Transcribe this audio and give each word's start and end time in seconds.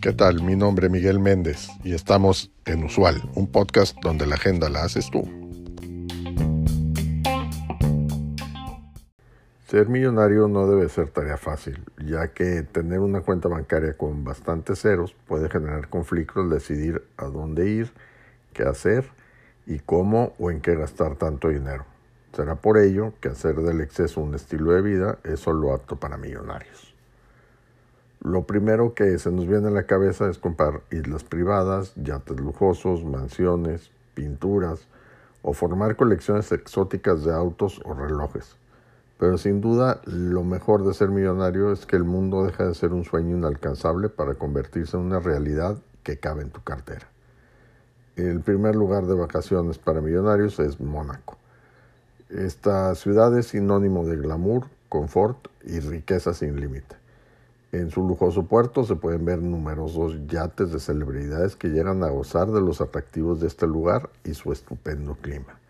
¿Qué 0.00 0.12
tal? 0.12 0.42
Mi 0.42 0.54
nombre 0.54 0.86
es 0.86 0.92
Miguel 0.92 1.18
Méndez 1.18 1.68
y 1.82 1.92
estamos 1.92 2.52
en 2.64 2.84
Usual, 2.84 3.28
un 3.34 3.50
podcast 3.50 3.96
donde 4.02 4.24
la 4.24 4.36
agenda 4.36 4.68
la 4.68 4.84
haces 4.84 5.10
tú. 5.10 5.22
Ser 9.66 9.88
millonario 9.88 10.46
no 10.46 10.68
debe 10.68 10.88
ser 10.88 11.10
tarea 11.10 11.36
fácil, 11.36 11.84
ya 12.04 12.28
que 12.28 12.62
tener 12.62 13.00
una 13.00 13.22
cuenta 13.22 13.48
bancaria 13.48 13.96
con 13.96 14.22
bastantes 14.22 14.80
ceros 14.80 15.12
puede 15.26 15.50
generar 15.50 15.88
conflictos 15.88 16.48
decidir 16.50 17.02
a 17.16 17.24
dónde 17.24 17.68
ir, 17.68 17.92
qué 18.52 18.62
hacer 18.62 19.10
y 19.66 19.80
cómo 19.80 20.34
o 20.38 20.52
en 20.52 20.60
qué 20.60 20.76
gastar 20.76 21.16
tanto 21.16 21.48
dinero. 21.48 21.84
Será 22.36 22.54
por 22.54 22.76
ello 22.76 23.14
que 23.22 23.30
hacer 23.30 23.56
del 23.62 23.80
exceso 23.80 24.20
un 24.20 24.34
estilo 24.34 24.72
de 24.72 24.82
vida 24.82 25.16
es 25.24 25.40
solo 25.40 25.72
apto 25.72 25.96
para 25.96 26.18
millonarios. 26.18 26.94
Lo 28.20 28.42
primero 28.42 28.92
que 28.92 29.18
se 29.18 29.32
nos 29.32 29.46
viene 29.46 29.68
a 29.68 29.70
la 29.70 29.84
cabeza 29.84 30.28
es 30.28 30.36
comprar 30.36 30.82
islas 30.90 31.24
privadas, 31.24 31.94
yates 31.94 32.38
lujosos, 32.38 33.06
mansiones, 33.06 33.90
pinturas 34.12 34.86
o 35.40 35.54
formar 35.54 35.96
colecciones 35.96 36.52
exóticas 36.52 37.24
de 37.24 37.32
autos 37.32 37.80
o 37.86 37.94
relojes. 37.94 38.56
Pero 39.18 39.38
sin 39.38 39.62
duda 39.62 40.02
lo 40.04 40.44
mejor 40.44 40.84
de 40.84 40.92
ser 40.92 41.08
millonario 41.08 41.72
es 41.72 41.86
que 41.86 41.96
el 41.96 42.04
mundo 42.04 42.44
deja 42.44 42.66
de 42.66 42.74
ser 42.74 42.92
un 42.92 43.04
sueño 43.04 43.34
inalcanzable 43.34 44.10
para 44.10 44.34
convertirse 44.34 44.98
en 44.98 45.04
una 45.04 45.20
realidad 45.20 45.78
que 46.02 46.18
cabe 46.18 46.42
en 46.42 46.50
tu 46.50 46.62
cartera. 46.62 47.08
El 48.14 48.40
primer 48.40 48.76
lugar 48.76 49.06
de 49.06 49.14
vacaciones 49.14 49.78
para 49.78 50.02
millonarios 50.02 50.60
es 50.60 50.78
Mónaco. 50.82 51.38
Esta 52.28 52.92
ciudad 52.96 53.38
es 53.38 53.46
sinónimo 53.46 54.04
de 54.04 54.16
glamour, 54.16 54.64
confort 54.88 55.46
y 55.64 55.78
riqueza 55.78 56.34
sin 56.34 56.58
límite. 56.58 56.96
En 57.70 57.92
su 57.92 58.02
lujoso 58.02 58.46
puerto 58.46 58.82
se 58.82 58.96
pueden 58.96 59.24
ver 59.24 59.40
numerosos 59.40 60.26
yates 60.26 60.72
de 60.72 60.80
celebridades 60.80 61.54
que 61.54 61.68
llegan 61.68 62.02
a 62.02 62.08
gozar 62.08 62.48
de 62.48 62.60
los 62.60 62.80
atractivos 62.80 63.38
de 63.38 63.46
este 63.46 63.68
lugar 63.68 64.10
y 64.24 64.34
su 64.34 64.50
estupendo 64.50 65.14
clima. 65.14 65.60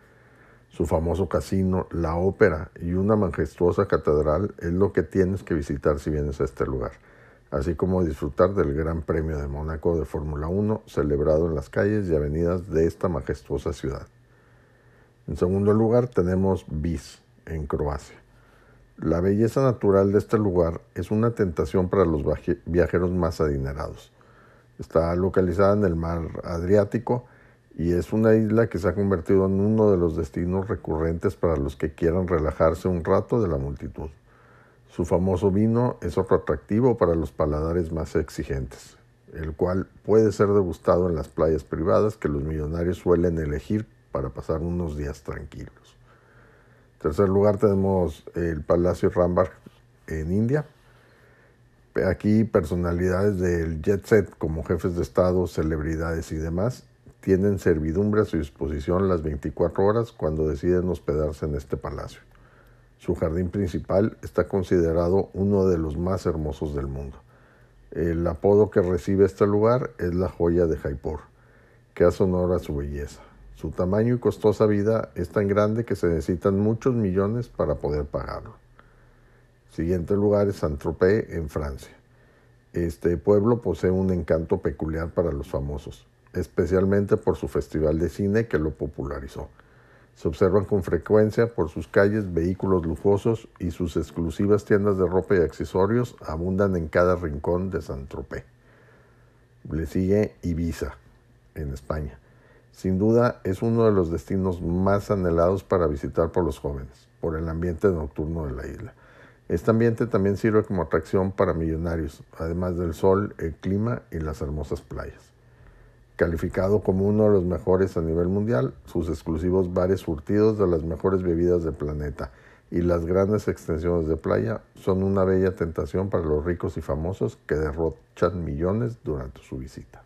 Su 0.70 0.86
famoso 0.86 1.28
casino, 1.28 1.88
la 1.90 2.16
ópera 2.16 2.70
y 2.80 2.94
una 2.94 3.16
majestuosa 3.16 3.86
catedral 3.86 4.54
es 4.58 4.72
lo 4.72 4.94
que 4.94 5.02
tienes 5.02 5.42
que 5.42 5.52
visitar 5.52 5.98
si 5.98 6.08
vienes 6.08 6.40
a 6.40 6.44
este 6.44 6.64
lugar, 6.64 6.92
así 7.50 7.74
como 7.74 8.02
disfrutar 8.02 8.54
del 8.54 8.72
Gran 8.72 9.02
Premio 9.02 9.36
de 9.36 9.46
Mónaco 9.46 9.98
de 9.98 10.06
Fórmula 10.06 10.48
1 10.48 10.84
celebrado 10.86 11.48
en 11.48 11.54
las 11.54 11.68
calles 11.68 12.08
y 12.08 12.16
avenidas 12.16 12.70
de 12.70 12.86
esta 12.86 13.10
majestuosa 13.10 13.74
ciudad. 13.74 14.06
En 15.28 15.36
segundo 15.36 15.72
lugar 15.72 16.06
tenemos 16.06 16.64
Vis, 16.68 17.20
en 17.46 17.66
Croacia. 17.66 18.16
La 18.96 19.20
belleza 19.20 19.60
natural 19.60 20.12
de 20.12 20.18
este 20.18 20.38
lugar 20.38 20.80
es 20.94 21.10
una 21.10 21.32
tentación 21.32 21.88
para 21.88 22.04
los 22.04 22.22
viajeros 22.64 23.10
más 23.10 23.40
adinerados. 23.40 24.12
Está 24.78 25.14
localizada 25.16 25.74
en 25.74 25.84
el 25.84 25.96
mar 25.96 26.20
Adriático 26.44 27.24
y 27.76 27.92
es 27.92 28.12
una 28.12 28.34
isla 28.36 28.68
que 28.68 28.78
se 28.78 28.88
ha 28.88 28.94
convertido 28.94 29.46
en 29.46 29.60
uno 29.60 29.90
de 29.90 29.96
los 29.96 30.16
destinos 30.16 30.68
recurrentes 30.68 31.34
para 31.34 31.56
los 31.56 31.74
que 31.74 31.92
quieran 31.92 32.28
relajarse 32.28 32.86
un 32.86 33.04
rato 33.04 33.42
de 33.42 33.48
la 33.48 33.58
multitud. 33.58 34.10
Su 34.88 35.04
famoso 35.04 35.50
vino 35.50 35.96
es 36.02 36.16
otro 36.18 36.36
atractivo 36.36 36.96
para 36.96 37.16
los 37.16 37.32
paladares 37.32 37.90
más 37.90 38.14
exigentes, 38.14 38.96
el 39.34 39.54
cual 39.54 39.88
puede 40.04 40.30
ser 40.30 40.46
degustado 40.48 41.08
en 41.08 41.16
las 41.16 41.26
playas 41.26 41.64
privadas 41.64 42.16
que 42.16 42.28
los 42.28 42.44
millonarios 42.44 42.98
suelen 42.98 43.38
elegir 43.38 43.86
para 44.16 44.30
pasar 44.30 44.62
unos 44.62 44.96
días 44.96 45.20
tranquilos. 45.20 45.94
En 46.94 47.00
tercer 47.00 47.28
lugar 47.28 47.58
tenemos 47.58 48.24
el 48.34 48.62
Palacio 48.62 49.10
Rambar 49.10 49.50
en 50.06 50.32
India. 50.32 50.64
Aquí 52.08 52.44
personalidades 52.44 53.38
del 53.38 53.82
jet 53.82 54.06
set 54.06 54.34
como 54.38 54.64
jefes 54.64 54.96
de 54.96 55.02
Estado, 55.02 55.46
celebridades 55.46 56.32
y 56.32 56.36
demás 56.36 56.84
tienen 57.20 57.58
servidumbre 57.58 58.22
a 58.22 58.24
su 58.24 58.38
disposición 58.38 59.06
las 59.06 59.22
24 59.22 59.84
horas 59.84 60.12
cuando 60.12 60.48
deciden 60.48 60.88
hospedarse 60.88 61.44
en 61.44 61.54
este 61.54 61.76
palacio. 61.76 62.22
Su 62.96 63.16
jardín 63.16 63.50
principal 63.50 64.16
está 64.22 64.48
considerado 64.48 65.28
uno 65.34 65.66
de 65.66 65.76
los 65.76 65.98
más 65.98 66.24
hermosos 66.24 66.74
del 66.74 66.86
mundo. 66.86 67.18
El 67.90 68.26
apodo 68.26 68.70
que 68.70 68.80
recibe 68.80 69.26
este 69.26 69.46
lugar 69.46 69.90
es 69.98 70.14
la 70.14 70.30
joya 70.30 70.64
de 70.64 70.78
Jaipur, 70.78 71.20
que 71.92 72.04
hace 72.04 72.22
honor 72.22 72.54
a 72.54 72.60
su 72.60 72.74
belleza. 72.74 73.20
Su 73.56 73.70
tamaño 73.70 74.14
y 74.14 74.18
costosa 74.18 74.66
vida 74.66 75.08
es 75.14 75.30
tan 75.30 75.48
grande 75.48 75.86
que 75.86 75.96
se 75.96 76.08
necesitan 76.08 76.60
muchos 76.60 76.94
millones 76.94 77.48
para 77.48 77.76
poder 77.76 78.04
pagarlo. 78.04 78.54
Siguiente 79.70 80.14
lugar 80.14 80.46
es 80.48 80.56
Saint-Tropez, 80.56 81.30
en 81.30 81.48
Francia. 81.48 81.96
Este 82.74 83.16
pueblo 83.16 83.62
posee 83.62 83.90
un 83.90 84.12
encanto 84.12 84.58
peculiar 84.58 85.08
para 85.08 85.32
los 85.32 85.48
famosos, 85.48 86.06
especialmente 86.34 87.16
por 87.16 87.36
su 87.36 87.48
festival 87.48 87.98
de 87.98 88.10
cine 88.10 88.46
que 88.46 88.58
lo 88.58 88.72
popularizó. 88.72 89.48
Se 90.16 90.28
observan 90.28 90.66
con 90.66 90.82
frecuencia 90.82 91.54
por 91.54 91.70
sus 91.70 91.88
calles 91.88 92.34
vehículos 92.34 92.84
lujosos 92.84 93.48
y 93.58 93.70
sus 93.70 93.96
exclusivas 93.96 94.66
tiendas 94.66 94.98
de 94.98 95.06
ropa 95.06 95.34
y 95.34 95.38
accesorios 95.38 96.14
abundan 96.26 96.76
en 96.76 96.88
cada 96.88 97.16
rincón 97.16 97.70
de 97.70 97.80
Saint-Tropez. 97.80 98.44
Le 99.70 99.86
sigue 99.86 100.34
Ibiza, 100.42 100.98
en 101.54 101.72
España. 101.72 102.18
Sin 102.76 102.98
duda 102.98 103.40
es 103.42 103.62
uno 103.62 103.86
de 103.86 103.90
los 103.90 104.10
destinos 104.10 104.60
más 104.60 105.10
anhelados 105.10 105.64
para 105.64 105.86
visitar 105.86 106.30
por 106.30 106.44
los 106.44 106.58
jóvenes, 106.58 107.08
por 107.22 107.34
el 107.34 107.48
ambiente 107.48 107.88
nocturno 107.88 108.44
de 108.44 108.52
la 108.52 108.66
isla. 108.66 108.92
Este 109.48 109.70
ambiente 109.70 110.06
también 110.06 110.36
sirve 110.36 110.62
como 110.62 110.82
atracción 110.82 111.32
para 111.32 111.54
millonarios, 111.54 112.22
además 112.38 112.76
del 112.76 112.92
sol, 112.92 113.34
el 113.38 113.54
clima 113.54 114.02
y 114.12 114.18
las 114.18 114.42
hermosas 114.42 114.82
playas. 114.82 115.32
Calificado 116.16 116.80
como 116.80 117.06
uno 117.06 117.24
de 117.24 117.30
los 117.30 117.44
mejores 117.44 117.96
a 117.96 118.02
nivel 118.02 118.28
mundial, 118.28 118.74
sus 118.84 119.08
exclusivos 119.08 119.72
bares 119.72 120.00
surtidos 120.00 120.58
de 120.58 120.66
las 120.66 120.82
mejores 120.82 121.22
bebidas 121.22 121.64
del 121.64 121.72
planeta 121.72 122.30
y 122.70 122.82
las 122.82 123.06
grandes 123.06 123.48
extensiones 123.48 124.06
de 124.06 124.18
playa 124.18 124.60
son 124.74 125.02
una 125.02 125.24
bella 125.24 125.56
tentación 125.56 126.10
para 126.10 126.24
los 126.24 126.44
ricos 126.44 126.76
y 126.76 126.82
famosos 126.82 127.38
que 127.46 127.54
derrochan 127.54 128.44
millones 128.44 128.98
durante 129.02 129.40
su 129.40 129.56
visita. 129.56 130.05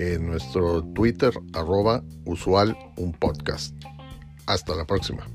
en 0.00 0.26
nuestro 0.26 0.82
Twitter 0.94 1.32
arroba 1.52 2.02
usual 2.24 2.76
un 2.96 3.12
podcast. 3.12 3.74
Hasta 4.46 4.74
la 4.74 4.86
próxima. 4.86 5.26